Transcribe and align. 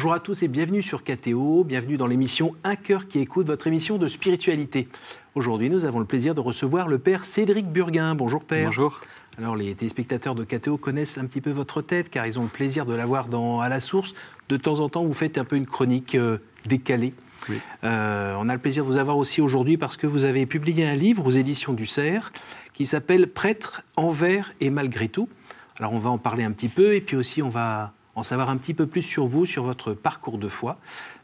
Bonjour 0.00 0.14
à 0.14 0.20
tous 0.20 0.42
et 0.42 0.48
bienvenue 0.48 0.82
sur 0.82 1.04
KTO, 1.04 1.62
bienvenue 1.62 1.98
dans 1.98 2.06
l'émission 2.06 2.54
Un 2.64 2.74
cœur 2.74 3.06
qui 3.06 3.18
écoute, 3.18 3.46
votre 3.46 3.66
émission 3.66 3.98
de 3.98 4.08
spiritualité. 4.08 4.88
Aujourd'hui, 5.34 5.68
nous 5.68 5.84
avons 5.84 5.98
le 5.98 6.06
plaisir 6.06 6.34
de 6.34 6.40
recevoir 6.40 6.88
le 6.88 6.98
père 6.98 7.26
Cédric 7.26 7.66
Burguin. 7.66 8.14
Bonjour 8.14 8.42
père. 8.42 8.68
Bonjour. 8.68 9.02
Alors 9.36 9.56
les 9.56 9.74
téléspectateurs 9.74 10.34
de 10.34 10.44
KTO 10.44 10.78
connaissent 10.78 11.18
un 11.18 11.26
petit 11.26 11.42
peu 11.42 11.50
votre 11.50 11.82
tête 11.82 12.08
car 12.08 12.26
ils 12.26 12.38
ont 12.38 12.44
le 12.44 12.48
plaisir 12.48 12.86
de 12.86 12.94
la 12.94 13.04
voir 13.04 13.28
dans 13.28 13.60
À 13.60 13.68
la 13.68 13.78
source. 13.78 14.14
De 14.48 14.56
temps 14.56 14.80
en 14.80 14.88
temps, 14.88 15.04
vous 15.04 15.12
faites 15.12 15.36
un 15.36 15.44
peu 15.44 15.56
une 15.56 15.66
chronique 15.66 16.14
euh, 16.14 16.38
décalée. 16.64 17.12
Euh, 17.84 18.34
on 18.38 18.48
a 18.48 18.54
le 18.54 18.58
plaisir 18.58 18.84
de 18.84 18.88
vous 18.88 18.96
avoir 18.96 19.18
aussi 19.18 19.42
aujourd'hui 19.42 19.76
parce 19.76 19.98
que 19.98 20.06
vous 20.06 20.24
avez 20.24 20.46
publié 20.46 20.88
un 20.88 20.96
livre 20.96 21.26
aux 21.26 21.30
éditions 21.30 21.74
du 21.74 21.84
Cerf 21.84 22.32
qui 22.72 22.86
s'appelle 22.86 23.26
Prêtre 23.26 23.82
envers 23.98 24.54
et 24.62 24.70
malgré 24.70 25.08
tout. 25.08 25.28
Alors 25.78 25.92
on 25.92 25.98
va 25.98 26.08
en 26.08 26.16
parler 26.16 26.42
un 26.42 26.52
petit 26.52 26.68
peu 26.68 26.94
et 26.94 27.02
puis 27.02 27.18
aussi 27.18 27.42
on 27.42 27.50
va 27.50 27.92
en 28.14 28.22
savoir 28.22 28.50
un 28.50 28.56
petit 28.56 28.74
peu 28.74 28.86
plus 28.86 29.02
sur 29.02 29.26
vous, 29.26 29.46
sur 29.46 29.62
votre 29.64 29.94
parcours 29.94 30.38
de 30.38 30.48
foi. 30.48 30.78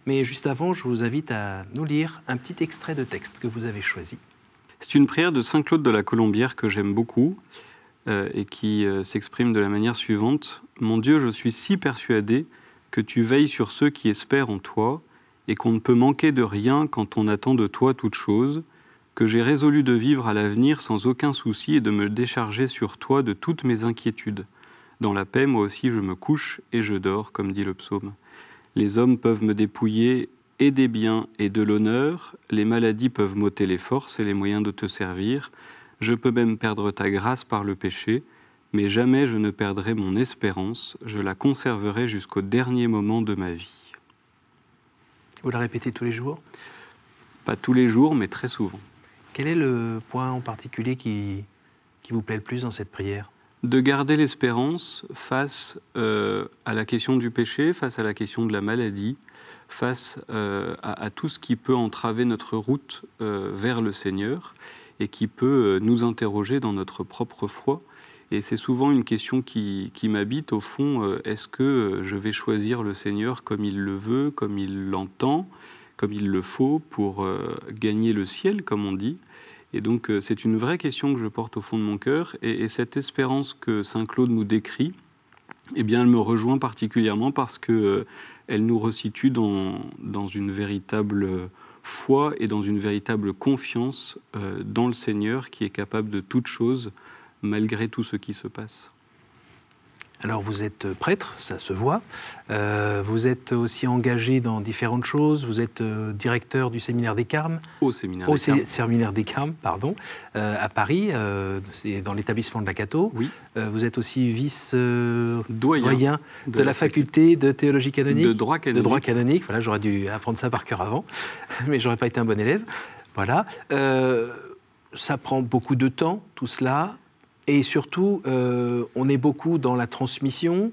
Mais 0.06 0.24
juste 0.24 0.46
avant, 0.46 0.72
je 0.72 0.84
vous 0.84 1.02
invite 1.02 1.30
à 1.30 1.64
nous 1.74 1.84
lire 1.84 2.22
un 2.28 2.36
petit 2.36 2.62
extrait 2.62 2.94
de 2.94 3.04
texte 3.04 3.40
que 3.40 3.48
vous 3.48 3.64
avez 3.64 3.80
choisi. 3.80 4.18
C'est 4.80 4.94
une 4.94 5.06
prière 5.06 5.32
de 5.32 5.42
Saint 5.42 5.62
Claude 5.62 5.82
de 5.82 5.90
la 5.90 6.02
Colombière 6.02 6.54
que 6.54 6.68
j'aime 6.68 6.94
beaucoup 6.94 7.36
euh, 8.08 8.28
et 8.34 8.44
qui 8.44 8.84
euh, 8.84 9.04
s'exprime 9.04 9.52
de 9.52 9.58
la 9.58 9.68
manière 9.68 9.96
suivante. 9.96 10.62
Mon 10.80 10.98
Dieu, 10.98 11.18
je 11.18 11.28
suis 11.28 11.52
si 11.52 11.76
persuadé 11.76 12.46
que 12.90 13.00
tu 13.00 13.22
veilles 13.22 13.48
sur 13.48 13.70
ceux 13.70 13.90
qui 13.90 14.08
espèrent 14.08 14.50
en 14.50 14.58
toi 14.58 15.02
et 15.48 15.54
qu'on 15.54 15.72
ne 15.72 15.78
peut 15.78 15.94
manquer 15.94 16.32
de 16.32 16.42
rien 16.42 16.86
quand 16.86 17.16
on 17.16 17.26
attend 17.28 17.54
de 17.54 17.66
toi 17.66 17.94
toute 17.94 18.14
chose, 18.14 18.62
que 19.14 19.26
j'ai 19.26 19.42
résolu 19.42 19.82
de 19.82 19.92
vivre 19.92 20.28
à 20.28 20.34
l'avenir 20.34 20.80
sans 20.80 21.06
aucun 21.06 21.32
souci 21.32 21.74
et 21.74 21.80
de 21.80 21.90
me 21.90 22.08
décharger 22.08 22.66
sur 22.66 22.98
toi 22.98 23.22
de 23.22 23.32
toutes 23.32 23.64
mes 23.64 23.82
inquiétudes. 23.84 24.46
Dans 25.00 25.12
la 25.12 25.24
paix, 25.24 25.46
moi 25.46 25.62
aussi, 25.62 25.90
je 25.90 26.00
me 26.00 26.14
couche 26.14 26.60
et 26.72 26.82
je 26.82 26.94
dors, 26.94 27.32
comme 27.32 27.52
dit 27.52 27.62
le 27.62 27.74
psaume. 27.74 28.14
Les 28.74 28.98
hommes 28.98 29.18
peuvent 29.18 29.42
me 29.42 29.54
dépouiller 29.54 30.28
et 30.58 30.70
des 30.70 30.88
biens 30.88 31.26
et 31.38 31.50
de 31.50 31.62
l'honneur, 31.62 32.34
les 32.50 32.64
maladies 32.64 33.10
peuvent 33.10 33.36
m'ôter 33.36 33.66
les 33.66 33.78
forces 33.78 34.20
et 34.20 34.24
les 34.24 34.34
moyens 34.34 34.62
de 34.62 34.70
te 34.70 34.86
servir, 34.86 35.50
je 36.00 36.14
peux 36.14 36.30
même 36.30 36.58
perdre 36.58 36.90
ta 36.90 37.10
grâce 37.10 37.44
par 37.44 37.64
le 37.64 37.74
péché, 37.74 38.22
mais 38.72 38.88
jamais 38.88 39.26
je 39.26 39.36
ne 39.36 39.50
perdrai 39.50 39.94
mon 39.94 40.16
espérance, 40.16 40.96
je 41.04 41.20
la 41.20 41.34
conserverai 41.34 42.08
jusqu'au 42.08 42.42
dernier 42.42 42.88
moment 42.88 43.22
de 43.22 43.34
ma 43.34 43.52
vie. 43.52 43.80
Vous 45.42 45.50
la 45.50 45.58
répétez 45.58 45.92
tous 45.92 46.04
les 46.04 46.12
jours? 46.12 46.40
Pas 47.44 47.56
tous 47.56 47.72
les 47.72 47.88
jours, 47.88 48.14
mais 48.14 48.28
très 48.28 48.48
souvent. 48.48 48.80
Quel 49.32 49.46
est 49.46 49.54
le 49.54 50.00
point 50.08 50.30
en 50.30 50.40
particulier 50.40 50.96
qui, 50.96 51.44
qui 52.02 52.12
vous 52.12 52.22
plaît 52.22 52.36
le 52.36 52.42
plus 52.42 52.62
dans 52.62 52.70
cette 52.70 52.90
prière? 52.90 53.30
De 53.62 53.80
garder 53.80 54.16
l'espérance 54.16 55.04
face 55.14 55.78
euh, 55.96 56.46
à 56.64 56.74
la 56.74 56.84
question 56.84 57.16
du 57.16 57.30
péché, 57.30 57.72
face 57.72 57.98
à 57.98 58.02
la 58.02 58.14
question 58.14 58.46
de 58.46 58.52
la 58.52 58.60
maladie, 58.60 59.16
face 59.68 60.20
euh, 60.30 60.76
à, 60.82 61.10
tout 61.10 61.28
ce 61.28 61.38
qui 61.38 61.56
peut 61.56 61.74
entraver 61.74 62.24
notre 62.24 62.56
route 62.56 63.02
euh, 63.20 63.50
vers 63.54 63.80
le 63.80 63.92
Seigneur 63.92 64.54
et 65.00 65.08
qui 65.08 65.26
peut 65.26 65.78
nous 65.82 66.04
interroger 66.04 66.60
dans 66.60 66.72
notre 66.72 67.02
propre 67.02 67.46
foi. 67.48 67.82
Et 68.30 68.42
c'est 68.42 68.56
souvent 68.56 68.90
une 68.90 69.04
question 69.04 69.42
qui, 69.42 69.90
qui 69.94 70.08
m'habite 70.08 70.52
au 70.52 70.60
fond, 70.60 71.16
est-ce 71.24 71.46
que 71.46 72.00
je 72.02 72.16
vais 72.16 72.32
choisir 72.32 72.82
le 72.82 72.94
Seigneur 72.94 73.44
comme 73.44 73.64
il 73.64 73.78
le 73.78 73.94
veut, 73.94 74.30
comme 74.30 74.58
il 74.58 74.90
l'entend, 74.90 75.48
comme 75.96 76.12
il 76.12 76.28
le 76.28 76.42
faut 76.42 76.80
pour 76.90 77.28
gagner 77.70 78.12
le 78.12 78.24
ciel, 78.24 78.64
comme 78.64 78.84
on 78.84 78.92
dit? 78.92 79.16
Et 79.76 79.80
donc 79.80 80.08
euh, 80.08 80.22
c'est 80.22 80.44
une 80.44 80.56
vraie 80.56 80.78
question 80.78 81.12
que 81.12 81.20
je 81.20 81.26
porte 81.26 81.58
au 81.58 81.60
fond 81.60 81.78
de 81.78 81.82
mon 81.82 81.98
cœur. 81.98 82.34
Et, 82.40 82.66
cette 82.68 82.96
espérance 82.96 83.52
que 83.52 83.82
Saint 83.82 84.06
Claude 84.06 84.30
nous 84.30 84.44
décrit, 84.44 84.94
eh 85.74 85.82
bien, 85.82 86.00
elle 86.00 86.06
me 86.06 86.18
rejoint 86.18 86.56
particulièrement 86.56 87.30
parce 87.30 87.58
que 87.58 87.72
euh, 87.72 88.06
elle 88.46 88.64
nous 88.64 88.78
resitue 88.78 89.30
dans, 89.30 89.78
une 90.34 90.50
véritable 90.50 91.50
foi 91.82 92.32
et 92.38 92.46
dans 92.48 92.62
une 92.62 92.78
véritable 92.78 93.34
confiance 93.34 94.18
euh, 94.34 94.62
dans 94.64 94.86
le 94.86 94.94
Seigneur 94.94 95.50
qui 95.50 95.64
est 95.64 95.70
capable 95.70 96.08
de 96.08 96.20
toutes 96.20 96.46
choses 96.46 96.90
malgré 97.42 97.88
tout 97.88 98.02
ce 98.02 98.16
qui 98.16 98.32
se 98.32 98.48
passe. 98.48 98.95
Alors 100.24 100.40
vous 100.40 100.62
êtes 100.62 100.92
prêtre, 100.94 101.34
ça 101.38 101.58
se 101.58 101.72
voit. 101.72 102.00
Euh, 102.50 103.02
vous 103.04 103.26
êtes 103.26 103.52
aussi 103.52 103.86
engagé 103.86 104.40
dans 104.40 104.60
différentes 104.60 105.04
choses. 105.04 105.44
Vous 105.44 105.60
êtes 105.60 105.80
euh, 105.82 106.12
directeur 106.12 106.70
du 106.70 106.80
séminaire 106.80 107.14
des 107.14 107.24
Carmes. 107.24 107.60
Au 107.80 107.92
séminaire 107.92 108.30
des 108.30 108.38
Carmes. 108.38 108.64
séminaire 108.64 109.12
des 109.12 109.24
Carmes, 109.24 109.52
pardon, 109.60 109.94
euh, 110.36 110.56
à 110.58 110.68
Paris, 110.68 111.10
c'est 111.72 112.00
dans 112.00 112.14
l'établissement 112.14 112.60
de 112.60 112.66
la 112.66 112.74
Cato. 112.74 113.12
Oui. 113.14 113.30
vous 113.56 113.84
êtes 113.84 113.98
aussi 113.98 114.32
vice-doyen 114.32 116.18
de, 116.46 116.62
la 116.62 116.74
faculté 116.74 117.36
de 117.36 117.52
théologie 117.52 117.90
canonique. 117.90 118.26
De 118.26 118.32
droit 118.32 118.58
canonique. 118.58 118.82
De 118.82 118.84
droit 118.84 119.00
canonique. 119.00 119.44
Voilà, 119.44 119.60
j'aurais 119.60 119.78
dû 119.78 120.08
apprendre 120.08 120.38
ça 120.38 120.50
par 120.50 120.64
cœur 120.64 120.80
avant, 120.80 121.04
mais 121.66 121.78
j'aurais 121.78 121.96
pas 121.96 122.06
été 122.06 122.20
un 122.20 122.24
bon 122.24 122.38
élève. 122.38 122.62
Voilà. 123.14 123.46
ça 124.94 125.18
prend 125.18 125.42
beaucoup 125.42 125.76
de 125.76 125.88
temps, 125.88 126.22
tout 126.34 126.46
cela. 126.46 126.96
Et 127.46 127.62
surtout, 127.62 128.22
euh, 128.26 128.84
on 128.94 129.08
est 129.08 129.16
beaucoup 129.16 129.58
dans 129.58 129.74
la 129.76 129.86
transmission, 129.86 130.72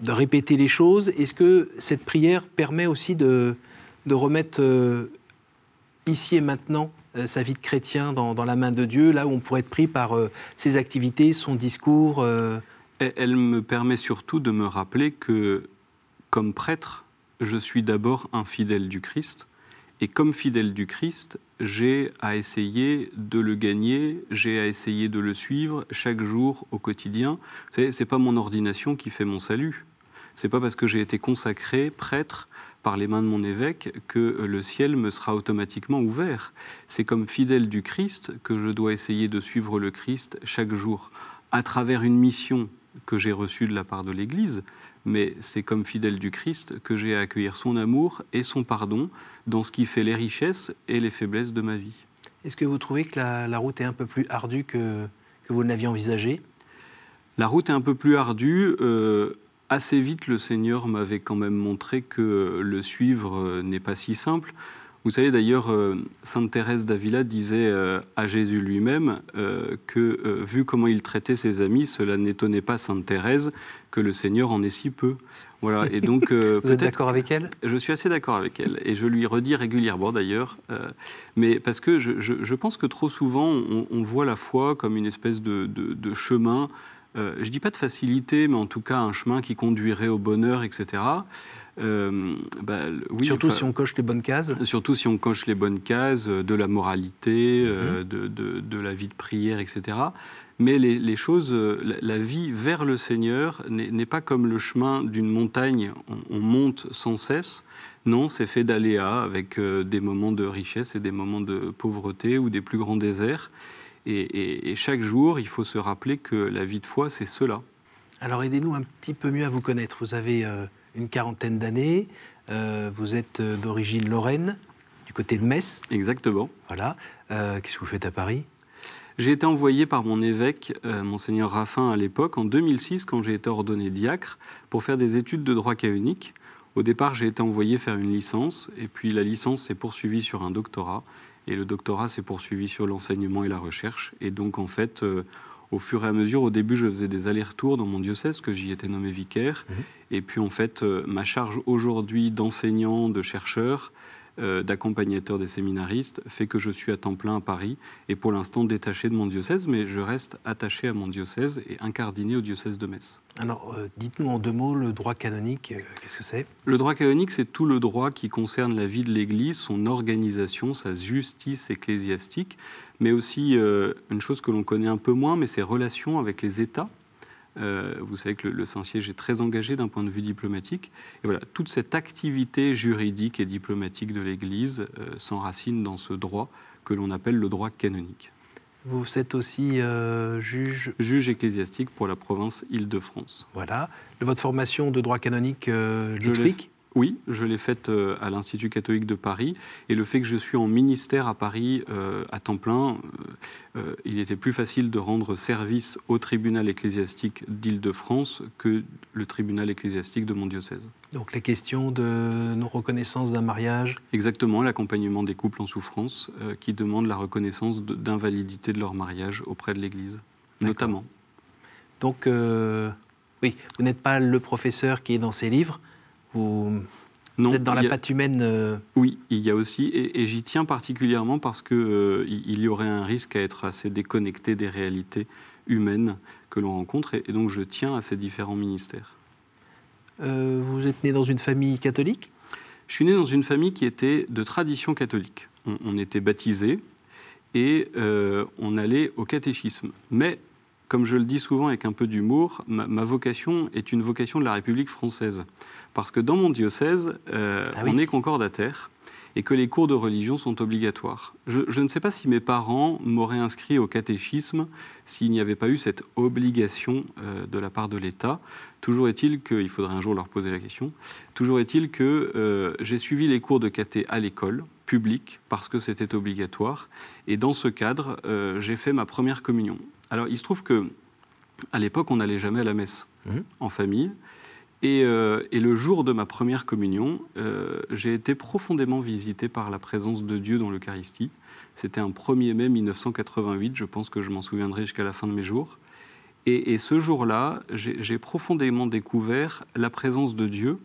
de 0.00 0.12
répéter 0.12 0.56
les 0.56 0.68
choses. 0.68 1.10
Est-ce 1.10 1.34
que 1.34 1.70
cette 1.78 2.04
prière 2.04 2.44
permet 2.44 2.86
aussi 2.86 3.14
de, 3.14 3.56
remettre 4.08 4.60
euh, 4.60 5.12
ici 6.06 6.36
et 6.36 6.40
maintenant 6.40 6.90
euh, 7.16 7.26
sa 7.26 7.42
vie 7.42 7.52
de 7.52 7.58
chrétien 7.58 8.12
dans, 8.12 8.44
la 8.44 8.56
main 8.56 8.72
de 8.72 8.84
Dieu, 8.84 9.12
là 9.12 9.26
où 9.26 9.30
on 9.30 9.40
pourrait 9.40 9.60
être 9.60 9.70
pris 9.70 9.86
par 9.86 10.12
ses 10.56 10.76
activités, 10.76 11.32
son 11.32 11.54
discours 11.54 12.26
Elle 12.98 13.36
me 13.36 13.62
permet 13.62 13.96
surtout 13.96 14.40
de 14.40 14.50
me 14.50 14.66
rappeler 14.66 15.12
que, 15.12 15.68
comme 16.30 16.54
prêtre, 16.54 17.04
je 17.40 17.56
suis 17.56 17.82
d'abord 17.82 18.28
un 18.32 18.44
fidèle 18.44 18.88
du 18.88 19.00
Christ 19.00 19.46
et 20.00 20.08
comme 20.08 20.32
fidèle 20.32 20.72
du 20.72 20.86
Christ, 20.86 21.38
j'ai 21.60 22.10
à 22.20 22.36
essayer 22.36 23.10
de 23.16 23.38
le 23.38 23.54
gagner, 23.54 24.24
j'ai 24.30 24.58
à 24.58 24.66
essayer 24.66 25.08
de 25.08 25.20
le 25.20 25.34
suivre 25.34 25.84
chaque 25.90 26.22
jour 26.22 26.66
au 26.70 26.78
quotidien. 26.78 27.38
Ce 27.72 27.82
n'est 27.82 28.06
pas 28.06 28.16
mon 28.16 28.38
ordination 28.38 28.96
qui 28.96 29.10
fait 29.10 29.26
mon 29.26 29.38
salut. 29.38 29.84
C'est 30.36 30.48
pas 30.48 30.60
parce 30.60 30.74
que 30.74 30.86
j'ai 30.86 31.02
été 31.02 31.18
consacré 31.18 31.90
prêtre 31.90 32.48
par 32.82 32.96
les 32.96 33.08
mains 33.08 33.22
de 33.22 33.26
mon 33.26 33.44
évêque 33.44 33.92
que 34.08 34.18
le 34.18 34.62
ciel 34.62 34.96
me 34.96 35.10
sera 35.10 35.34
automatiquement 35.34 36.00
ouvert. 36.00 36.54
C'est 36.88 37.04
comme 37.04 37.28
fidèle 37.28 37.68
du 37.68 37.82
Christ 37.82 38.32
que 38.42 38.58
je 38.58 38.68
dois 38.68 38.94
essayer 38.94 39.28
de 39.28 39.38
suivre 39.38 39.78
le 39.78 39.90
Christ 39.90 40.38
chaque 40.44 40.72
jour 40.72 41.10
à 41.52 41.62
travers 41.62 42.04
une 42.04 42.18
mission 42.18 42.70
que 43.04 43.18
j'ai 43.18 43.32
reçue 43.32 43.66
de 43.66 43.74
la 43.74 43.84
part 43.84 44.02
de 44.02 44.12
l'Église, 44.12 44.62
mais 45.04 45.34
c'est 45.40 45.62
comme 45.62 45.84
fidèle 45.84 46.18
du 46.18 46.30
Christ 46.30 46.80
que 46.80 46.96
j'ai 46.96 47.16
à 47.16 47.20
accueillir 47.20 47.56
son 47.56 47.76
amour 47.76 48.22
et 48.32 48.42
son 48.42 48.64
pardon 48.64 49.10
dans 49.46 49.62
ce 49.62 49.72
qui 49.72 49.86
fait 49.86 50.02
les 50.02 50.14
richesses 50.14 50.72
et 50.88 51.00
les 51.00 51.10
faiblesses 51.10 51.52
de 51.52 51.60
ma 51.60 51.76
vie. 51.76 52.06
Est-ce 52.44 52.56
que 52.56 52.64
vous 52.64 52.78
trouvez 52.78 53.04
que 53.04 53.18
la, 53.18 53.58
route 53.58 53.80
est 53.80 53.84
un 53.84 53.92
peu 53.92 54.06
plus 54.06 54.26
ardue 54.30 54.64
que, 54.64 55.06
que 55.44 55.52
vous 55.52 55.62
ne 55.62 55.68
l'aviez 55.68 55.88
envisagé 55.88 56.40
La 57.38 57.46
route 57.46 57.68
est 57.68 57.72
un 57.72 57.80
peu 57.80 57.94
plus 57.94 58.16
ardue. 58.16 58.76
Euh, 58.80 59.34
assez 59.68 60.00
vite, 60.00 60.26
le 60.26 60.38
Seigneur 60.38 60.88
m'avait 60.88 61.20
quand 61.20 61.36
même 61.36 61.54
montré 61.54 62.02
que 62.02 62.60
le 62.62 62.82
suivre 62.82 63.36
euh, 63.38 63.62
n'est 63.62 63.80
pas 63.80 63.94
si 63.94 64.14
simple. 64.14 64.54
Vous 65.04 65.10
savez 65.10 65.30
d'ailleurs, 65.30 65.72
euh, 65.72 65.96
Sainte 66.24 66.50
Thérèse 66.50 66.86
d'Avila 66.86 67.24
disait 67.24 67.72
à 68.16 68.26
Jésus 68.26 68.60
lui-même 68.60 69.20
que, 69.86 70.42
vu 70.44 70.64
comment 70.64 70.86
il 70.86 71.02
traitait 71.02 71.36
ses 71.36 71.60
amis, 71.60 71.86
cela 71.86 72.16
n'étonnait 72.16 72.60
pas 72.60 72.78
Sainte 72.78 73.06
Thérèse 73.06 73.50
que 73.90 74.00
le 74.00 74.12
Seigneur 74.12 74.52
en 74.52 74.62
ait 74.62 74.70
si 74.70 74.90
peu. 74.90 75.16
Voilà, 75.62 75.86
et 75.92 76.00
donc, 76.00 76.32
euh, 76.32 76.60
Vous 76.64 76.72
êtes 76.72 76.80
d'accord 76.80 77.08
avec 77.08 77.30
elle? 77.30 77.50
Je 77.62 77.76
suis 77.76 77.92
assez 77.92 78.08
d'accord 78.08 78.36
avec 78.36 78.60
elle, 78.60 78.80
et 78.84 78.94
je 78.94 79.06
lui 79.06 79.26
redis 79.26 79.56
régulièrement 79.56 80.12
d'ailleurs, 80.12 80.56
euh, 80.70 80.88
mais 81.36 81.60
parce 81.60 81.80
que 81.80 81.98
je, 81.98 82.54
pense 82.54 82.76
que 82.76 82.86
trop 82.86 83.08
souvent, 83.08 83.48
on, 83.90 84.02
voit 84.02 84.24
la 84.24 84.36
foi 84.36 84.74
comme 84.74 84.96
une 84.96 85.06
espèce 85.06 85.40
de, 85.40 86.14
chemin, 86.14 86.68
euh, 87.16 87.34
je 87.38 87.44
ne 87.44 87.50
dis 87.50 87.60
pas 87.60 87.70
de 87.70 87.76
facilité, 87.76 88.48
mais 88.48 88.56
en 88.56 88.66
tout 88.66 88.80
cas 88.80 88.98
un 88.98 89.12
chemin 89.12 89.40
qui 89.40 89.54
conduirait 89.54 90.08
au 90.08 90.18
bonheur, 90.18 90.62
etc. 90.62 91.02
Bah, 91.78 92.80
oui, 93.08 93.24
surtout 93.24 93.50
si 93.50 93.64
on 93.64 93.72
coche 93.72 93.96
les 93.96 94.02
bonnes 94.02 94.20
cases 94.20 94.52
Surtout 94.64 94.94
si 94.94 95.08
on 95.08 95.16
coche 95.16 95.46
les 95.46 95.54
bonnes 95.54 95.80
cases 95.80 96.28
de 96.28 96.54
la 96.54 96.68
moralité, 96.68 97.64
mm-hmm. 97.64 98.04
de, 98.04 98.60
de, 98.60 98.80
la 98.80 98.92
vie 98.92 99.08
de 99.08 99.14
prière, 99.14 99.60
etc 99.60 99.96
mais 100.60 100.78
les, 100.78 101.16
choses, 101.16 101.52
euh, 101.52 101.80
la, 102.02 102.18
vie 102.18 102.52
vers 102.52 102.84
le 102.84 102.98
Seigneur 102.98 103.64
n'est 103.70 104.06
pas 104.06 104.20
comme 104.20 104.46
le 104.46 104.58
chemin 104.58 105.02
d'une 105.02 105.28
montagne, 105.28 105.92
on, 106.28 106.38
monte 106.38 106.86
sans 106.90 107.16
cesse. 107.16 107.64
Non, 108.04 108.28
c'est 108.28 108.46
fait 108.46 108.62
d'aléas 108.62 109.22
avec 109.22 109.58
euh, 109.58 109.84
des 109.84 110.00
moments 110.00 110.32
de 110.32 110.44
richesse 110.44 110.94
et 110.94 111.00
des 111.00 111.12
moments 111.12 111.40
de 111.40 111.70
pauvreté 111.70 112.36
ou 112.36 112.50
des 112.50 112.60
plus 112.60 112.76
grands 112.76 112.98
déserts. 112.98 113.50
Et, 114.06 114.74
chaque 114.76 115.02
jour, 115.02 115.38
il 115.38 115.48
faut 115.48 115.64
se 115.64 115.78
rappeler 115.78 116.16
que 116.16 116.36
la 116.36 116.64
vie 116.64 116.80
de 116.80 116.86
foi, 116.86 117.10
c'est 117.10 117.26
cela. 117.26 117.62
Alors 118.20 118.42
aidez-nous 118.42 118.74
un 118.74 118.82
petit 118.82 119.14
peu 119.14 119.30
mieux 119.30 119.44
à 119.44 119.48
vous 119.48 119.60
connaître. 119.60 119.98
Vous 120.00 120.14
avez 120.14 120.44
euh, 120.44 120.66
une 120.94 121.08
quarantaine 121.08 121.58
d'années, 121.58 122.08
vous 122.48 123.14
êtes 123.14 123.40
d'origine 123.40 124.08
lorraine, 124.08 124.58
du 125.06 125.12
côté 125.12 125.38
de 125.38 125.44
Metz. 125.44 125.82
Exactement. 125.92 126.50
Voilà. 126.66 126.96
Qu'est-ce 127.28 127.74
que 127.74 127.80
vous 127.80 127.86
faites 127.86 128.06
à 128.06 128.10
Paris? 128.10 128.44
J'ai 129.20 129.32
été 129.32 129.44
envoyé 129.44 129.84
par 129.84 130.02
mon 130.02 130.22
évêque, 130.22 130.72
euh, 130.86 131.02
monseigneur 131.02 131.50
Raffin 131.50 131.90
à 131.90 131.96
l'époque, 131.96 132.38
en 132.38 132.46
2006, 132.46 133.04
quand 133.04 133.22
j'ai 133.22 133.34
été 133.34 133.50
ordonné 133.50 133.90
diacre, 133.90 134.38
pour 134.70 134.82
faire 134.82 134.96
des 134.96 135.18
études 135.18 135.44
de 135.44 135.52
droit 135.52 135.74
canonique. 135.74 136.32
Au 136.74 136.82
départ, 136.82 137.14
j'ai 137.14 137.26
été 137.26 137.42
envoyé 137.42 137.76
faire 137.76 137.96
une 137.96 138.12
licence, 138.12 138.70
et 138.78 138.88
puis 138.88 139.12
la 139.12 139.22
licence 139.22 139.66
s'est 139.66 139.74
poursuivie 139.74 140.22
sur 140.22 140.42
un 140.42 140.50
doctorat, 140.50 141.04
et 141.46 141.56
le 141.56 141.64
doctorat 141.64 142.08
s'est 142.08 142.22
poursuivi 142.22 142.68
sur 142.68 142.86
l'enseignement 142.86 143.44
et 143.44 143.48
la 143.48 143.58
recherche. 143.58 144.12
Et 144.20 144.30
donc, 144.30 144.58
en 144.58 144.66
fait, 144.66 145.02
euh, 145.02 145.24
au 145.70 145.78
fur 145.78 146.04
et 146.04 146.08
à 146.08 146.12
mesure, 146.12 146.42
au 146.42 146.50
début, 146.50 146.76
je 146.76 146.86
faisais 146.86 147.08
des 147.08 147.28
allers-retours 147.28 147.76
dans 147.76 147.86
mon 147.86 148.00
diocèse, 148.00 148.40
que 148.40 148.52
j'y 148.52 148.72
étais 148.72 148.88
nommé 148.88 149.10
vicaire. 149.10 149.66
Mhm. 149.68 149.76
Et 150.12 150.22
puis, 150.22 150.40
en 150.40 150.50
fait, 150.50 150.82
euh, 150.82 151.04
ma 151.06 151.24
charge 151.24 151.60
aujourd'hui 151.66 152.30
d'enseignant, 152.30 153.08
de 153.08 153.22
chercheur, 153.22 153.92
d'accompagnateur 154.40 155.38
des 155.38 155.46
séminaristes 155.46 156.22
fait 156.26 156.46
que 156.46 156.58
je 156.58 156.70
suis 156.70 156.92
à 156.92 156.96
temps 156.96 157.14
plein 157.14 157.36
à 157.36 157.40
Paris 157.40 157.76
et 158.08 158.16
pour 158.16 158.32
l'instant 158.32 158.64
détaché 158.64 159.08
de 159.08 159.14
mon 159.14 159.26
diocèse, 159.26 159.66
mais 159.66 159.86
je 159.86 160.00
reste 160.00 160.38
attaché 160.44 160.88
à 160.88 160.92
mon 160.92 161.08
diocèse 161.08 161.60
et 161.68 161.76
incardiné 161.80 162.36
au 162.36 162.40
diocèse 162.40 162.78
de 162.78 162.86
Metz. 162.86 163.20
Alors, 163.38 163.74
euh, 163.76 163.88
dites-nous 163.96 164.28
en 164.28 164.38
deux 164.38 164.52
mots 164.52 164.74
le 164.74 164.92
droit 164.92 165.14
canonique, 165.14 165.72
euh, 165.72 165.80
qu'est-ce 166.02 166.18
que 166.18 166.24
c'est? 166.24 166.46
Le 166.64 166.78
droit 166.78 166.94
canonique, 166.94 167.30
c'est 167.30 167.50
tout 167.50 167.64
le 167.64 167.80
droit 167.80 168.10
qui 168.10 168.28
concerne 168.28 168.74
la 168.74 168.86
vie 168.86 169.02
de 169.02 169.10
l'Église, 169.10 169.56
son 169.56 169.86
organisation, 169.86 170.74
sa 170.74 170.94
justice 170.94 171.70
ecclésiastique, 171.70 172.58
mais 172.98 173.12
aussi 173.12 173.54
une 173.54 174.20
chose 174.20 174.42
que 174.42 174.50
l'on 174.50 174.62
connaît 174.62 174.86
un 174.86 174.98
peu 174.98 175.12
moins, 175.12 175.36
mais 175.36 175.46
ses 175.46 175.62
relations 175.62 176.18
avec 176.18 176.42
les 176.42 176.60
États 176.60 176.88
euh, 177.56 177.94
vous 178.00 178.16
savez 178.16 178.34
que 178.34 178.48
le, 178.48 178.66
Saint-Siège 178.66 179.08
est 179.10 179.14
très 179.14 179.40
engagé 179.40 179.76
d'un 179.76 179.88
point 179.88 180.04
de 180.04 180.10
vue 180.10 180.22
diplomatique. 180.22 180.90
Et 181.24 181.26
voilà, 181.26 181.40
toute 181.52 181.68
cette 181.68 181.94
activité 181.94 182.76
juridique 182.76 183.40
et 183.40 183.46
diplomatique 183.46 184.12
de 184.12 184.20
l'Église 184.20 184.86
euh, 184.98 185.10
s'enracine 185.16 185.82
dans 185.82 185.96
ce 185.96 186.12
droit 186.12 186.50
que 186.84 186.94
l'on 186.94 187.10
appelle 187.10 187.36
le 187.36 187.48
droit 187.48 187.70
canonique. 187.70 188.32
Vous 188.86 189.18
êtes 189.18 189.34
aussi 189.34 189.80
euh, 189.80 190.40
juge? 190.40 190.94
Juge 190.98 191.28
ecclésiastique 191.28 191.90
pour 191.90 192.06
la 192.06 192.16
province 192.16 192.64
Île-de-France. 192.70 193.46
Voilà. 193.52 193.90
Votre 194.20 194.40
formation 194.40 194.90
de 194.90 195.00
droit 195.00 195.18
canonique 195.18 195.66
l'explique 195.66 196.70
oui, 196.96 197.18
je 197.28 197.44
l'ai 197.44 197.58
faite 197.58 197.88
euh, 197.88 198.16
à 198.20 198.30
l'Institut 198.30 198.68
catholique 198.68 199.06
de 199.06 199.14
Paris. 199.14 199.54
Et 199.88 199.94
le 199.94 200.04
fait 200.04 200.20
que 200.20 200.26
je 200.26 200.36
suis 200.36 200.56
en 200.56 200.66
ministère 200.66 201.28
à 201.28 201.34
Paris 201.34 201.84
euh, 201.88 202.24
à 202.32 202.40
temps 202.40 202.56
plein, 202.56 202.98
euh, 203.76 203.94
il 204.04 204.18
était 204.18 204.36
plus 204.36 204.52
facile 204.52 204.90
de 204.90 204.98
rendre 204.98 205.36
service 205.36 205.98
au 206.08 206.18
tribunal 206.18 206.68
ecclésiastique 206.68 207.44
d'Île-de-France 207.48 208.42
que 208.58 208.82
le 209.12 209.26
tribunal 209.26 209.70
ecclésiastique 209.70 210.26
de 210.26 210.34
mon 210.34 210.46
diocèse. 210.46 210.88
Donc 211.12 211.32
la 211.32 211.40
question 211.40 211.92
de 211.92 212.54
non-reconnaissance 212.56 213.30
d'un 213.30 213.42
mariage? 213.42 213.96
Exactement, 214.12 214.62
l'accompagnement 214.62 215.22
des 215.22 215.34
couples 215.34 215.62
en 215.62 215.66
souffrance 215.66 216.30
qui 216.60 216.72
demandent 216.72 217.06
la 217.06 217.16
reconnaissance 217.16 217.82
d'invalidité 217.82 218.72
de 218.72 218.78
leur 218.78 218.94
mariage 218.94 219.42
auprès 219.46 219.74
de 219.74 219.80
l'Église, 219.80 220.20
notamment. 220.60 221.04
Donc, 222.00 222.28
oui, 223.42 223.56
vous 223.76 223.84
n'êtes 223.84 224.00
pas 224.00 224.20
le 224.20 224.40
professeur 224.40 225.02
qui 225.02 225.14
est 225.14 225.18
dans 225.18 225.32
ses 225.32 225.50
livres, 225.50 225.80
vous, 226.34 227.54
êtes 227.54 227.62
dans 227.62 227.74
la 227.74 227.88
patte 227.88 228.10
humaine 228.10 228.40
euh, 228.42 228.76
Oui, 228.96 229.18
il 229.30 229.38
y 229.38 229.50
a 229.50 229.54
aussi, 229.54 229.90
et, 229.94 230.26
j'y 230.26 230.42
tiens 230.42 230.64
particulièrement 230.64 231.38
parce 231.38 231.62
qu'il 231.62 231.76
euh, 231.76 232.24
il 232.28 232.60
y 232.60 232.68
aurait 232.68 232.88
un 232.88 233.04
risque 233.04 233.36
à 233.36 233.40
être 233.40 233.64
assez 233.64 233.90
déconnecté 233.90 234.54
des 234.54 234.68
réalités 234.68 235.26
humaines 235.66 236.16
que 236.50 236.60
l'on 236.60 236.72
rencontre, 236.72 237.14
et, 237.14 237.32
donc 237.32 237.48
je 237.48 237.62
tiens 237.62 237.96
à 237.96 238.02
ces 238.02 238.16
différents 238.16 238.56
ministères. 238.56 239.14
Euh, 240.20 240.62
vous 240.64 240.86
êtes 240.86 241.02
né 241.02 241.12
dans 241.12 241.24
une 241.24 241.38
famille 241.38 241.78
catholique? 241.78 242.30
Je 242.88 242.94
suis 242.94 243.04
né 243.04 243.14
dans 243.14 243.24
une 243.24 243.42
famille 243.42 243.72
qui 243.72 243.86
était 243.86 244.26
de 244.28 244.42
tradition 244.42 244.94
catholique. 244.94 245.48
On, 245.84 245.96
était 245.96 246.20
baptisé 246.20 246.80
et 247.54 247.88
on 248.58 248.76
allait 248.76 249.12
au 249.16 249.24
catéchisme. 249.24 249.90
Mais 250.10 250.40
comme 250.90 251.04
je 251.04 251.16
le 251.16 251.24
dis 251.24 251.38
souvent 251.38 251.68
avec 251.68 251.84
un 251.84 251.92
peu 251.92 252.08
d'humour, 252.08 252.64
ma, 252.66 253.04
vocation 253.04 253.70
est 253.72 253.92
une 253.92 254.02
vocation 254.02 254.40
de 254.40 254.44
la 254.44 254.54
République 254.54 254.88
française. 254.88 255.44
Parce 255.94 256.10
que 256.10 256.20
dans 256.20 256.36
mon 256.36 256.50
diocèse, 256.50 257.14
euh, 257.32 257.64
ah 257.74 257.82
on 257.86 257.98
est 257.98 258.06
concordataire 258.06 258.90
et 259.36 259.44
que 259.44 259.54
les 259.54 259.68
cours 259.68 259.86
de 259.86 259.94
religion 259.94 260.38
sont 260.38 260.60
obligatoires. 260.60 261.34
Je, 261.46 261.80
ne 261.80 261.86
sais 261.86 262.00
pas 262.00 262.10
si 262.10 262.26
mes 262.26 262.40
parents 262.40 262.98
m'auraient 263.04 263.38
inscrit 263.38 263.78
au 263.78 263.86
catéchisme 263.86 264.66
s'il 265.04 265.30
n'y 265.30 265.38
avait 265.38 265.54
pas 265.54 265.68
eu 265.68 265.76
cette 265.76 266.02
obligation 266.16 267.04
euh, 267.22 267.46
de 267.46 267.58
la 267.60 267.70
part 267.70 267.88
de 267.88 267.96
l'État. 267.96 268.40
Toujours 268.80 269.08
est-il 269.08 269.40
que, 269.40 269.54
il 269.54 269.68
faudrait 269.68 269.94
un 269.94 270.00
jour 270.00 270.14
leur 270.14 270.28
poser 270.28 270.50
la 270.50 270.58
question, 270.58 270.92
toujours 271.34 271.60
est-il 271.60 271.90
que 271.90 272.32
euh, 272.34 272.74
j'ai 272.80 272.98
suivi 272.98 273.28
les 273.28 273.40
cours 273.40 273.60
de 273.60 273.68
caté 273.68 274.04
à 274.08 274.18
l'école 274.18 274.64
publique 274.86 275.38
parce 275.48 275.68
que 275.68 275.78
c'était 275.78 276.16
obligatoire. 276.16 276.88
Et 277.28 277.36
dans 277.36 277.52
ce 277.52 277.68
cadre, 277.68 278.16
j'ai 278.58 278.74
fait 278.74 278.92
ma 278.92 279.06
première 279.06 279.44
communion. 279.44 279.78
Alors, 280.10 280.26
il 280.26 280.36
se 280.36 280.42
trouve 280.42 280.64
que 280.64 280.86
à 281.72 281.78
l'époque, 281.78 282.10
on 282.10 282.16
n'allait 282.16 282.38
jamais 282.38 282.60
à 282.60 282.64
la 282.64 282.74
messe 282.74 283.06
mmh. 283.26 283.38
en 283.60 283.68
famille. 283.68 284.10
Euh, 284.82 285.42
et, 285.52 285.60
le 285.60 285.74
jour 285.74 286.04
de 286.04 286.12
ma 286.12 286.26
première 286.26 286.64
communion, 286.64 287.20
euh, 287.36 287.82
j'ai 287.90 288.14
été 288.14 288.34
profondément 288.34 289.00
visité 289.00 289.48
par 289.48 289.70
la 289.70 289.78
présence 289.78 290.24
de 290.24 290.38
Dieu 290.38 290.58
dans 290.58 290.70
l'Eucharistie. 290.70 291.30
C'était 291.74 292.00
un 292.00 292.10
1er 292.10 292.54
mai 292.54 292.68
1988, 292.68 293.76
je 293.76 293.84
pense 293.84 294.08
que 294.10 294.22
je 294.22 294.30
m'en 294.30 294.42
souviendrai 294.42 294.82
jusqu'à 294.82 295.04
la 295.04 295.12
fin 295.12 295.26
de 295.26 295.32
mes 295.32 295.42
jours. 295.42 295.78
Et, 296.46 296.78
ce 296.78 296.98
jour-là, 296.98 297.62
j'ai 297.70 298.18
profondément 298.18 298.86
découvert 298.86 299.64
la 299.76 299.90
présence 299.90 300.34
de 300.34 300.48
Dieu 300.48 300.78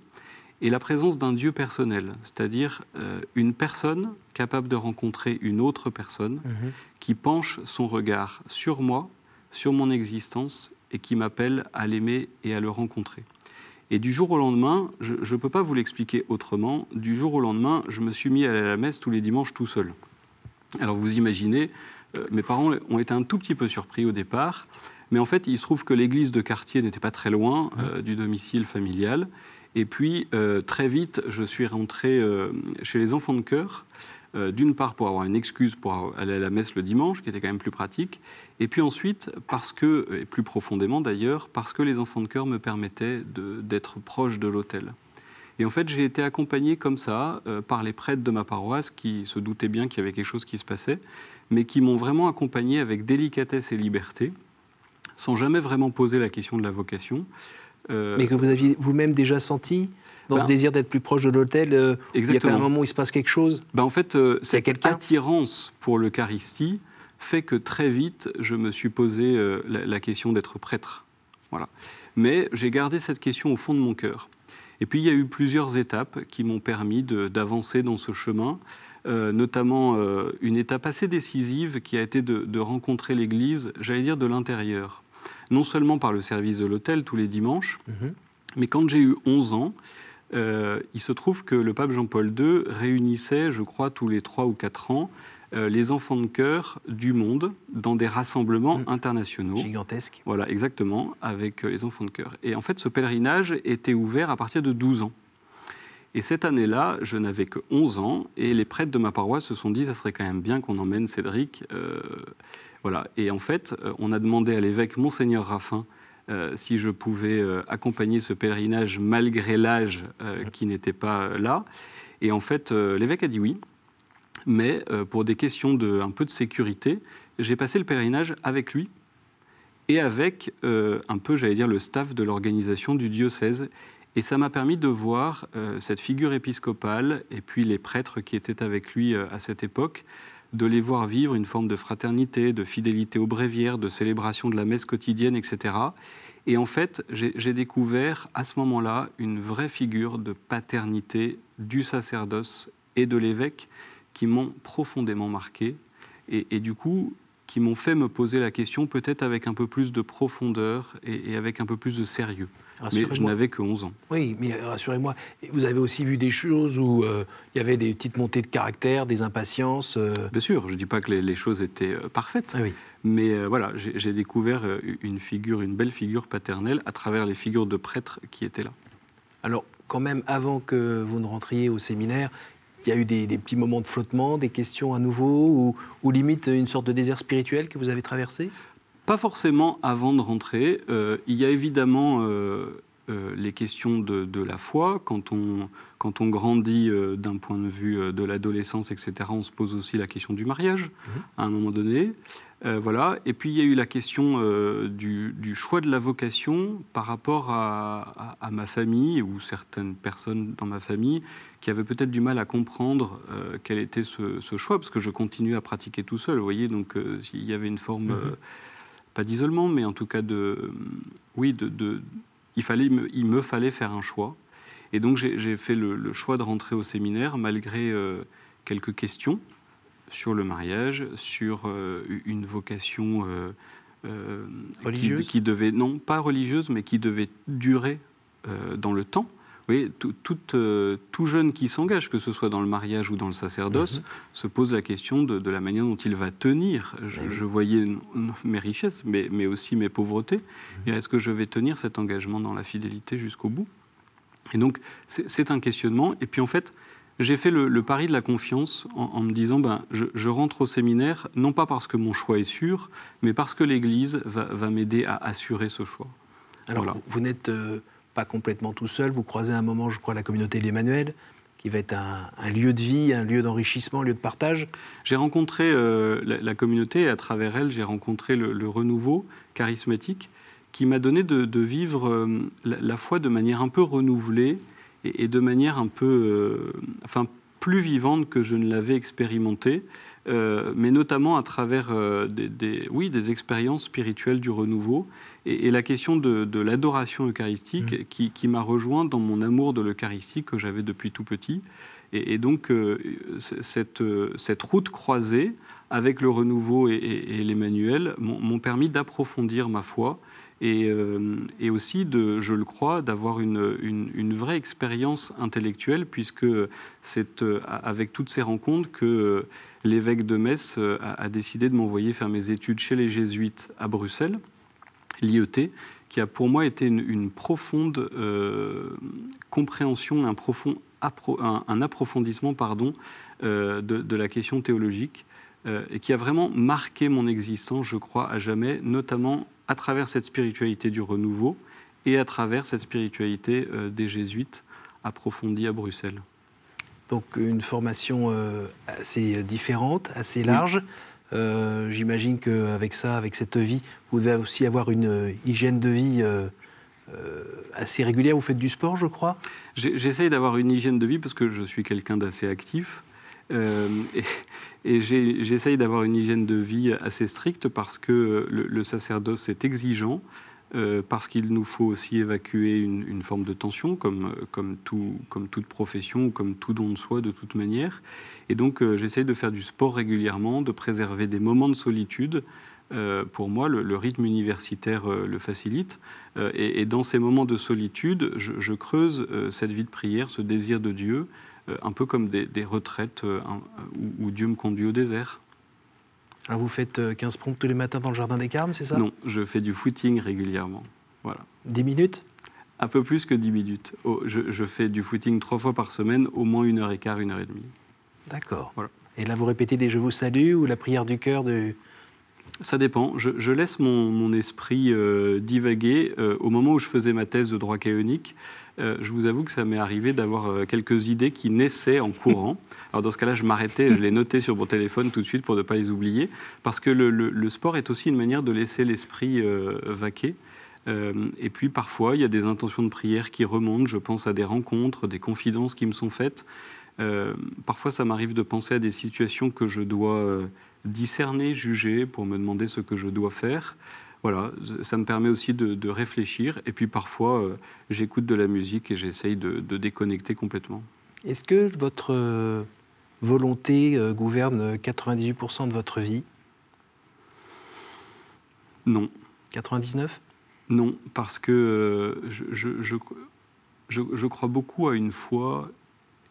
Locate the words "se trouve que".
25.57-25.93, 90.99-91.55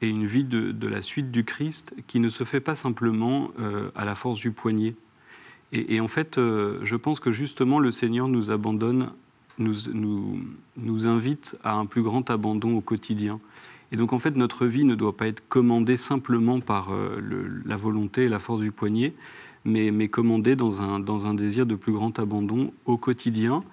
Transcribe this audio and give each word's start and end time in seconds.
et 0.05 0.09
une 0.09 0.27
vie 0.27 0.45
de, 0.45 0.87
la 0.87 1.01
suite 1.01 1.31
du 1.31 1.45
Christ 1.45 1.95
qui 2.07 2.21
ne 2.21 2.29
se 2.29 2.45
fait 2.45 2.61
pas 2.61 2.75
simplement 2.75 3.51
à 3.95 4.05
la 4.05 4.15
force 4.15 4.39
du 4.39 4.51
poignet. 4.53 4.95
Et, 5.77 5.99
en 5.99 6.07
fait, 6.07 6.39
euh, 6.39 6.79
je 6.83 6.95
pense 6.95 7.19
que 7.19 7.33
justement, 7.33 7.81
le 7.81 7.91
Seigneur 7.91 8.29
nous 8.29 8.53
abandonne, 8.53 9.11
nous, 9.59 11.07
invite 11.07 11.57
à 11.65 11.75
un 11.75 11.85
plus 11.85 12.03
grand 12.03 12.31
abandon 12.31 12.77
au 12.77 12.81
quotidien. 12.81 13.41
Et 13.91 13.97
donc, 13.97 14.13
en 14.13 14.21
fait, 14.21 14.37
notre 14.37 14.67
vie 14.67 14.85
ne 14.85 14.95
doit 14.95 15.17
pas 15.17 15.27
être 15.27 15.43
commandée 15.49 15.97
simplement 15.97 16.61
par 16.61 16.93
euh, 16.93 17.21
la 17.65 17.77
volonté 17.77 18.25
et 18.25 18.29
la 18.29 18.39
force 18.39 18.61
du 18.61 18.71
poignet, 18.71 19.15
mais, 19.65 20.07
commandée 20.07 20.55
dans 20.55 20.81
un, 20.81 21.35
désir 21.35 21.67
de 21.67 21.75
plus 21.75 21.93
grand 21.93 22.21
abandon 22.21 22.73
au 22.85 22.97
quotidien. 22.97 23.65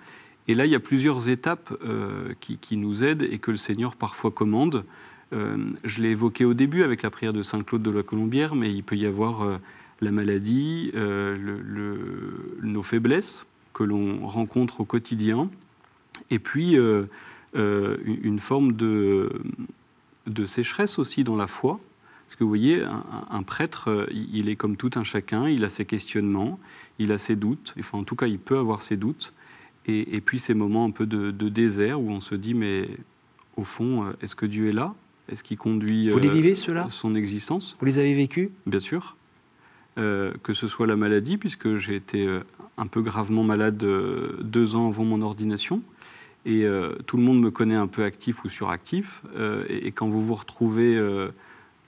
Et 0.48 0.56
là, 0.56 0.66
il 0.66 0.72
y 0.72 0.76
a 0.76 0.80
plusieurs 0.80 1.30
étapes 1.30 1.72
euh, 1.86 2.34
qui, 2.40 2.78
nous 2.78 3.04
aident 3.04 3.28
et 3.30 3.38
que 3.38 3.52
le 3.52 3.58
Seigneur 3.58 3.96
parfois 3.96 4.32
commande. 4.32 4.86
Je 5.32 6.02
l'ai 6.02 6.10
évoqué 6.10 6.46
au 6.46 6.54
début 6.54 6.84
avec 6.84 7.04
la 7.04 7.10
prière 7.10 7.34
de 7.34 7.44
Saint 7.44 7.62
Claude 7.62 7.84
de 7.84 7.92
la 7.92 8.04
Colombière, 8.04 8.56
mais 8.56 8.74
il 8.74 8.84
peut 8.84 8.98
y 8.98 9.06
avoir 9.06 9.60
la 10.02 10.12
maladie, 10.12 10.92
euh, 10.96 11.38
nos 12.62 12.84
faiblesses 12.84 13.46
que 13.74 13.84
l'on 13.84 14.26
rencontre 14.28 14.82
au 14.82 14.86
quotidien, 14.86 15.50
et 16.30 16.40
puis 16.40 16.78
euh, 16.78 17.06
euh, 17.56 17.98
une 18.06 18.40
forme 18.40 18.74
de, 18.74 19.32
sécheresse 20.46 20.98
aussi 21.00 21.24
dans 21.24 21.36
la 21.36 21.48
foi. 21.48 21.80
Parce 22.28 22.38
que 22.38 22.44
vous 22.44 22.50
voyez, 22.50 22.84
un, 23.30 23.44
prêtre, 23.44 24.08
il 24.10 24.48
est 24.48 24.56
comme 24.56 24.78
tout 24.78 24.92
un 24.96 25.04
chacun, 25.04 25.50
il 25.50 25.66
a 25.66 25.70
ses 25.70 25.84
questionnements, 25.84 26.60
il 26.98 27.12
a 27.12 27.18
ses 27.18 27.36
doutes, 27.36 27.76
enfin 27.78 27.98
en 27.98 28.04
tout 28.06 28.16
cas 28.16 28.28
il 28.28 28.40
peut 28.40 28.58
avoir 28.58 28.82
ses 28.82 28.96
doutes, 28.96 29.34
et, 29.86 30.22
puis 30.22 30.40
ces 30.40 30.54
moments 30.54 30.86
un 30.86 30.92
peu 30.92 31.06
de, 31.06 31.50
désert 31.50 32.00
où 32.00 32.10
on 32.10 32.22
se 32.22 32.36
dit, 32.36 32.54
mais 32.54 32.88
au 33.58 33.66
fond, 33.66 34.14
est-ce 34.22 34.36
que 34.36 34.46
Dieu 34.46 34.70
est 34.70 34.74
là? 34.74 34.96
Est-ce 35.30 35.44
qu'il 35.44 35.58
conduit 35.58 36.10
Vous 36.10 36.20
les 36.20 36.30
vivez, 36.30 36.56
ceux-là 36.56 36.88
son 36.90 37.16
existence? 37.16 37.78
Vous 37.80 37.86
les 37.86 38.00
avez 38.00 38.14
vécus? 38.14 38.50
Bien 38.66 38.80
sûr. 38.80 39.16
Euh, 39.98 40.32
que 40.42 40.54
ce 40.54 40.70
soit 40.70 40.88
la 40.88 40.96
maladie, 40.96 41.38
puisque 41.38 41.76
j'ai 41.76 41.96
été 41.96 42.26
euh, 42.26 42.40
un 42.78 42.88
peu 42.88 43.02
gravement 43.02 43.44
malade 43.44 43.84
euh, 43.84 44.38
deux 44.42 44.76
ans 44.76 44.88
avant 44.88 45.04
mon 45.04 45.22
ordination. 45.22 45.82
Et 46.46 46.66
tout 47.06 47.18
le 47.18 47.24
monde 47.24 47.40
me 47.40 47.52
connaît 47.52 47.76
un 47.76 47.86
peu 47.86 48.04
actif 48.04 48.44
ou 48.44 48.50
suractif. 48.50 49.22
Et, 49.70 49.92
quand 49.92 50.08
vous 50.08 50.26
vous 50.26 50.34
retrouvez 50.34 51.00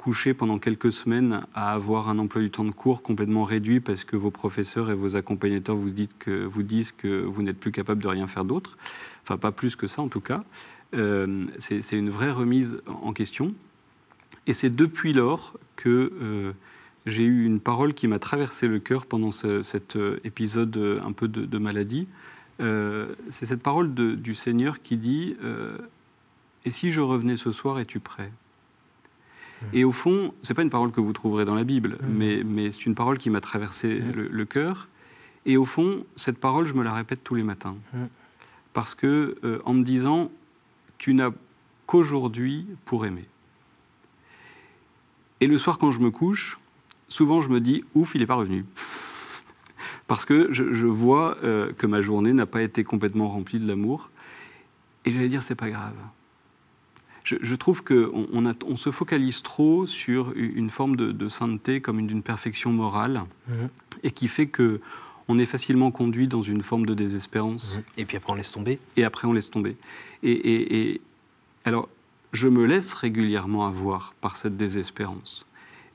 couché 0.04 0.34
pendant 0.34 0.60
quelques 0.60 0.92
semaines 0.92 1.46
à 1.54 1.74
avoir 1.74 2.10
un 2.10 2.20
emploi 2.20 2.42
du 2.42 2.52
temps 2.52 2.66
de 2.66 2.72
cours 2.72 3.04
complètement 3.04 3.44
réduit 3.44 3.80
parce 3.80 4.04
que 4.04 4.16
vos 4.16 4.32
professeurs 4.32 4.92
et 4.92 4.94
vos 4.94 5.16
accompagnateurs 5.16 5.76
vous, 5.76 5.90
disent 5.90 6.92
que 6.92 7.24
vous 7.24 7.42
n'êtes 7.42 7.60
plus 7.60 7.72
capable 7.72 8.04
de 8.04 8.08
rien 8.08 8.28
faire 8.28 8.44
d'autre, 8.44 8.78
enfin 9.24 9.38
pas 9.38 9.52
plus 9.52 9.76
que 9.76 9.88
ça 9.88 10.02
en 10.02 10.10
tout 10.10 10.20
cas, 10.20 10.44
c'est 11.58 11.98
une 11.98 12.10
vraie 12.10 12.32
remise 12.32 12.78
en 12.86 13.14
question. 13.14 13.54
Et 14.46 14.54
c'est 14.54 14.76
depuis 14.76 15.14
lors 15.14 15.58
que 15.78 16.54
j'ai 17.06 17.24
eu 17.24 17.46
une 17.46 17.60
parole 17.60 17.94
qui 17.94 18.08
m'a 18.08 18.20
traversé 18.20 18.68
le 18.68 18.80
cœur 18.80 19.06
pendant 19.06 19.32
cet 19.32 19.96
euh, 19.96 20.20
épisode 20.24 20.76
euh, 20.78 21.02
un 21.04 21.12
peu 21.12 21.28
de, 21.28 21.58
maladie. 21.58 22.08
Euh, 22.62 23.14
c'est 23.30 23.46
cette 23.46 23.62
parole 23.62 23.94
du 23.94 24.36
Seigneur 24.36 24.82
qui 24.82 24.98
dit 24.98 25.36
Et 26.66 26.72
si 26.72 26.92
je 26.92 27.02
revenais 27.02 27.36
ce 27.36 27.52
soir, 27.52 27.80
es-tu 27.80 28.00
prêt? 28.00 28.32
Et 29.72 29.84
au 29.84 29.92
fond, 29.92 30.34
c'est 30.42 30.54
pas 30.54 30.62
une 30.62 30.70
parole 30.70 30.92
que 30.92 31.00
vous 31.02 31.14
trouverez 31.14 31.46
dans 31.46 31.56
la 31.56 31.64
Bible, 31.64 31.98
mmh. 32.02 32.08
mais, 32.10 32.44
mais 32.44 32.72
c'est 32.72 32.86
une 32.86 32.96
parole 32.96 33.18
qui 33.18 33.30
m'a 33.30 33.42
traversé 33.42 34.00
mmh. 34.00 34.12
le, 34.12 34.46
cœur. 34.46 34.88
Et 35.46 35.58
au 35.58 35.66
fond, 35.66 36.06
cette 36.16 36.38
parole, 36.38 36.68
je 36.68 36.74
me 36.74 36.84
la 36.84 36.94
répète 36.94 37.24
tous 37.24 37.36
les 37.36 37.44
matins. 37.44 37.76
Parce 38.74 38.96
que, 38.96 39.38
en 39.66 39.74
me 39.74 39.84
disant 39.84 40.32
Tu 40.98 41.14
n'as 41.14 41.32
qu'aujourd'hui 41.86 42.66
pour 42.86 43.06
aimer. 43.06 43.28
Et 45.42 45.48
le 45.48 45.58
soir, 45.58 45.78
quand 45.78 45.92
je 45.92 46.00
me 46.00 46.10
couche, 46.10 46.58
souvent 47.10 47.42
je 47.42 47.50
me 47.50 47.60
dis, 47.60 47.84
ouf, 47.96 48.16
il 48.16 48.22
n'est 48.22 48.28
pas 48.28 48.36
revenu. 48.36 48.66
Parce 50.08 50.26
que 50.26 50.48
je, 50.52 50.86
vois 50.86 51.38
euh, 51.44 51.74
que 51.74 51.86
ma 51.86 52.02
journée 52.02 52.34
n'a 52.34 52.46
pas 52.46 52.62
été 52.62 52.84
complètement 52.84 53.28
remplie 53.30 53.60
de 53.60 53.68
l'amour. 53.68 54.10
Et 55.06 55.12
j'allais 55.12 55.28
dire, 55.28 55.44
c'est 55.44 55.56
pas 55.56 55.70
grave. 55.70 55.96
Je, 57.24 57.56
trouve 57.56 57.84
qu'on 57.84 58.28
on, 58.34 58.54
on 58.66 58.76
se 58.76 58.92
focalise 58.92 59.44
trop 59.44 59.86
sur 59.86 60.34
une 60.36 60.70
forme 60.70 60.96
de, 60.96 61.30
sainteté 61.30 61.80
comme 61.80 62.00
une, 62.00 62.08
d'une 62.08 62.24
perfection 62.24 62.72
morale, 62.72 63.24
mhm. 63.48 63.70
et 64.04 64.12
qui 64.12 64.28
fait 64.28 64.48
que 64.48 64.82
on 65.30 65.40
est 65.40 65.46
facilement 65.46 65.90
conduit 65.90 66.28
dans 66.28 66.42
une 66.42 66.62
forme 66.62 66.86
de 66.86 66.94
désespérance. 66.94 67.78
Mhm. 67.78 67.84
Et 67.98 68.06
puis 68.06 68.18
après, 68.18 68.34
on 68.34 68.36
laisse 68.36 68.52
tomber. 68.52 68.80
Et 68.98 69.06
après, 69.06 69.26
on 69.26 69.32
laisse 69.32 69.50
tomber. 69.50 69.78
Et, 70.22 70.92
et 70.92 71.02
alors, 71.64 71.88
je 72.34 72.48
me 72.48 72.66
laisse 72.66 72.94
régulièrement 72.94 73.66
avoir 73.66 74.14
par 74.20 74.36
cette 74.36 74.58
désespérance. 74.58 75.46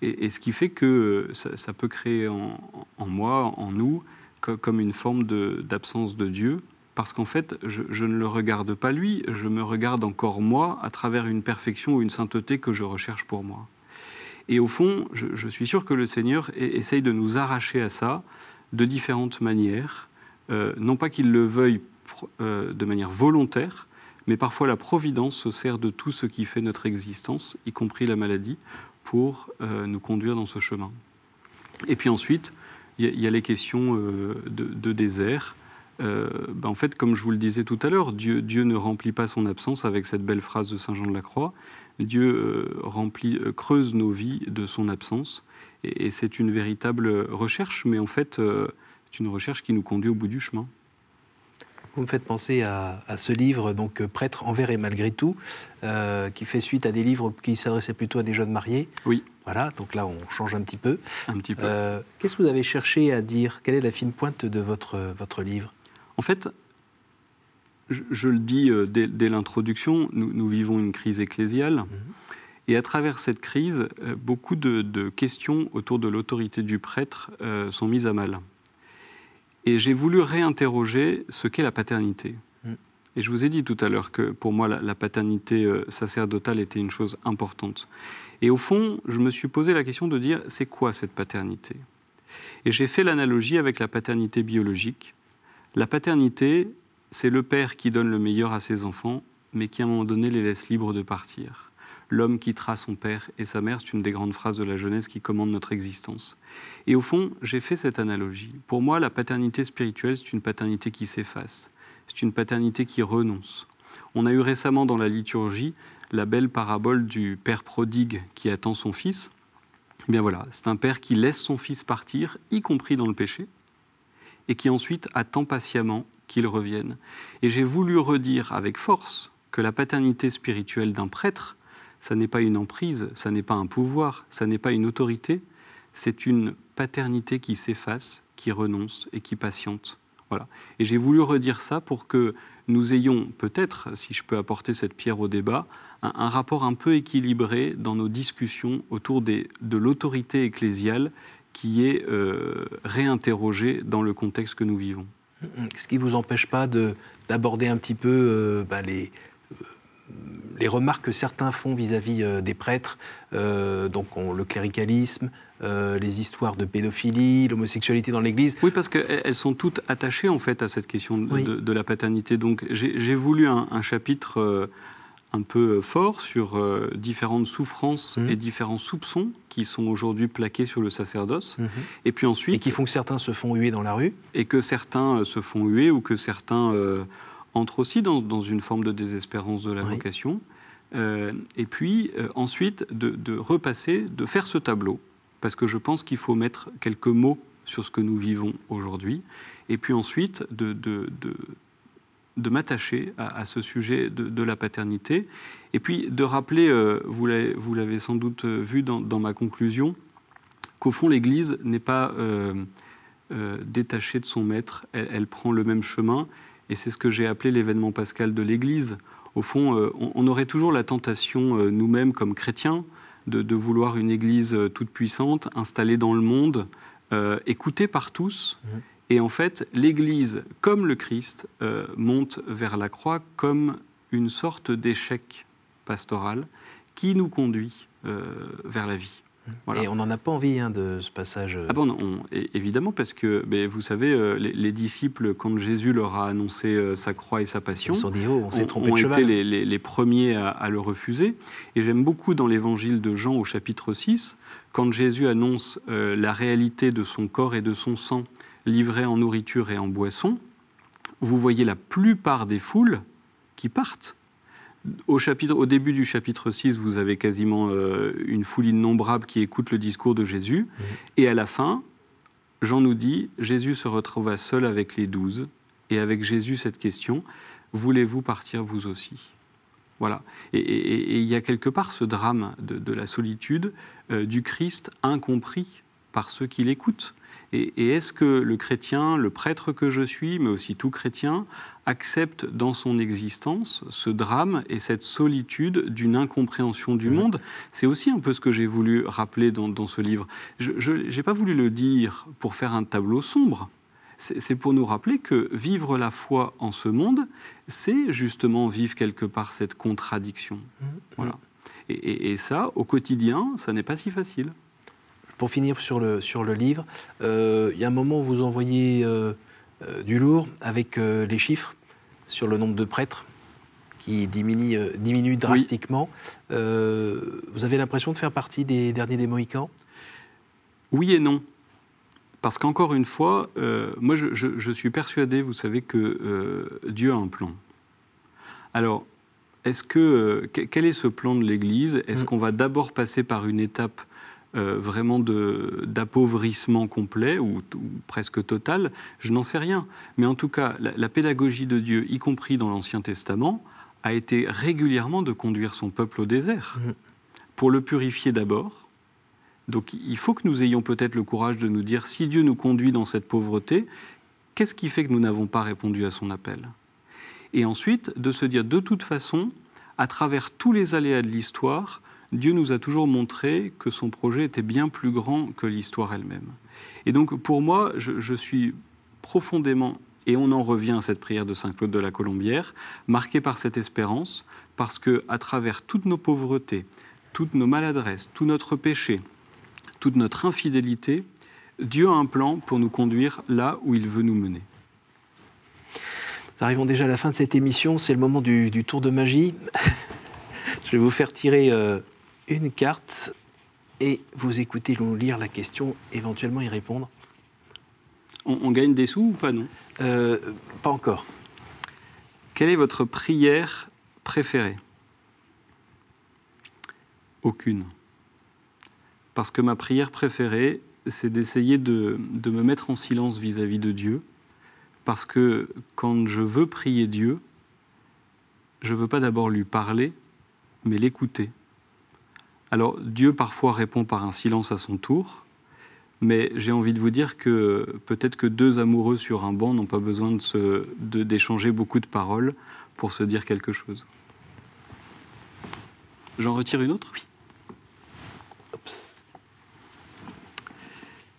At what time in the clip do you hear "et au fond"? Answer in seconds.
14.49-15.07, 88.41-88.99, 106.87-107.33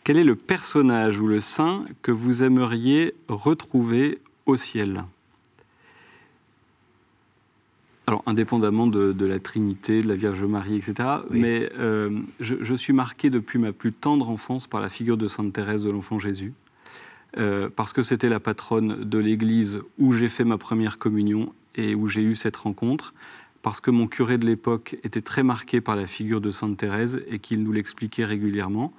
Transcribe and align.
Quel 0.04 0.18
est 0.18 0.24
le 0.24 0.36
personnage 0.36 1.20
ou 1.20 1.28
le 1.28 1.40
saint 1.40 1.86
que 2.02 2.12
vous 2.12 2.42
aimeriez 2.42 3.14
retrouver 3.28 4.18
au 4.48 4.56
ciel? 4.56 5.04
Alors, 8.10 8.24
indépendamment 8.26 8.88
de, 8.88 9.26
la 9.26 9.38
Trinité, 9.38 10.02
de 10.02 10.08
la 10.08 10.16
Vierge 10.16 10.44
Marie, 10.44 10.78
etc. 10.78 11.08
Mais 11.30 11.72
euh, 11.78 12.22
je, 12.40 12.74
suis 12.74 12.92
marqué 12.92 13.30
depuis 13.30 13.60
ma 13.60 13.72
plus 13.72 13.94
tendre 13.94 14.32
enfance 14.32 14.66
par 14.66 14.82
la 14.82 14.90
figure 14.90 15.16
de 15.16 15.28
Sainte 15.28 15.54
Thérèse 15.54 15.84
de 15.84 15.92
l'Enfant 15.92 16.18
Jésus, 16.18 16.54
euh, 17.38 17.70
parce 17.70 17.94
que 17.94 18.02
c'était 18.02 18.28
la 18.28 18.40
patronne 18.40 19.04
de 19.04 19.20
l'Église 19.20 19.82
où 20.00 20.12
j'ai 20.12 20.28
fait 20.28 20.44
ma 20.44 20.58
première 20.58 20.98
communion 20.98 21.54
et 21.76 21.94
où 21.94 22.08
j'ai 22.08 22.24
eu 22.24 22.34
cette 22.34 22.56
rencontre, 22.56 23.14
parce 23.62 23.80
que 23.80 23.92
mon 23.92 24.08
curé 24.08 24.40
de 24.40 24.46
l'époque 24.48 24.98
était 25.04 25.22
très 25.22 25.44
marqué 25.44 25.80
par 25.80 25.96
la 25.96 26.08
figure 26.08 26.42
de 26.42 26.50
Sainte 26.50 26.78
Thérèse 26.78 27.22
et 27.28 27.38
qu'il 27.38 27.62
nous 27.62 27.74
l'expliquait 27.74 28.26
régulièrement, 28.26 28.92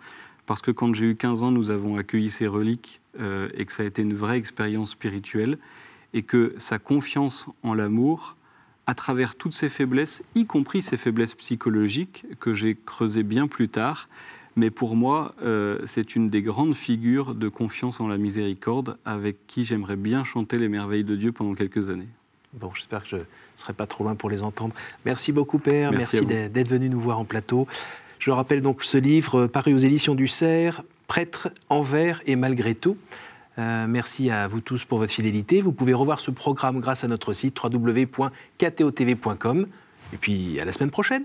parce 0.46 0.62
que 0.62 0.70
quand 0.70 0.94
j'ai 0.94 1.06
eu 1.06 1.16
15 1.16 1.42
ans, 1.42 1.50
nous 1.50 1.72
avons 1.72 1.96
accueilli 1.96 2.30
ses 2.30 2.46
reliques 2.46 3.00
euh, 3.18 3.48
et 3.54 3.64
que 3.64 3.72
ça 3.72 3.82
a 3.82 3.86
été 3.86 4.02
une 4.02 4.14
vraie 4.14 4.38
expérience 4.38 4.90
spirituelle, 4.92 5.58
et 6.14 6.22
que 6.22 6.54
sa 6.58 6.78
confiance 6.78 7.48
en 7.64 7.74
l'amour 7.74 8.36
à 8.90 8.94
travers 8.94 9.36
toutes 9.36 9.54
ces 9.54 9.68
faiblesses, 9.68 10.20
y 10.34 10.46
compris 10.46 10.82
ces 10.82 10.96
faiblesses 10.96 11.34
psychologiques 11.34 12.26
que 12.40 12.54
j'ai 12.54 12.74
creusées 12.74 13.22
bien 13.22 13.46
plus 13.46 13.68
tard. 13.68 14.08
Mais 14.56 14.70
pour 14.70 14.96
moi, 14.96 15.36
euh, 15.42 15.78
c'est 15.86 16.16
une 16.16 16.28
des 16.28 16.42
grandes 16.42 16.74
figures 16.74 17.36
de 17.36 17.48
confiance 17.48 18.00
en 18.00 18.08
la 18.08 18.18
miséricorde 18.18 18.98
avec 19.04 19.46
qui 19.46 19.64
j'aimerais 19.64 19.94
bien 19.94 20.24
chanter 20.24 20.58
les 20.58 20.68
merveilles 20.68 21.04
de 21.04 21.14
Dieu 21.14 21.30
pendant 21.30 21.54
quelques 21.54 21.88
années. 21.88 22.08
Bon, 22.52 22.72
j'espère 22.74 23.04
que 23.04 23.10
je 23.10 23.16
ne 23.16 23.22
serai 23.58 23.74
pas 23.74 23.86
trop 23.86 24.02
loin 24.02 24.16
pour 24.16 24.28
les 24.28 24.42
entendre. 24.42 24.74
Merci 25.04 25.30
beaucoup, 25.30 25.60
Père. 25.60 25.92
Merci, 25.92 26.26
d'être 26.26 26.68
venu 26.68 26.88
nous 26.88 27.00
voir 27.00 27.20
en 27.20 27.24
plateau. 27.24 27.68
Je 28.18 28.32
rappelle 28.32 28.60
donc 28.60 28.82
ce 28.82 28.98
livre 28.98 29.46
paru 29.46 29.72
aux 29.72 29.78
éditions 29.78 30.16
du 30.16 30.26
Cerf, 30.26 30.82
Prêtre 31.06 31.48
envers 31.68 32.22
et 32.26 32.34
malgré 32.34 32.74
tout. 32.74 32.96
Euh, 33.58 33.86
merci 33.88 34.30
à 34.30 34.46
vous 34.48 34.60
tous 34.60 34.84
pour 34.84 34.98
votre 34.98 35.12
fidélité. 35.12 35.60
Vous 35.60 35.72
pouvez 35.72 35.94
revoir 35.94 36.20
ce 36.20 36.30
programme 36.30 36.80
grâce 36.80 37.04
à 37.04 37.08
notre 37.08 37.32
site 37.32 37.60
www.ktotv.com. 37.62 38.16
Et 40.12 40.16
puis 40.16 40.58
à 40.60 40.64
la 40.64 40.72
semaine 40.72 40.90
prochaine. 40.90 41.24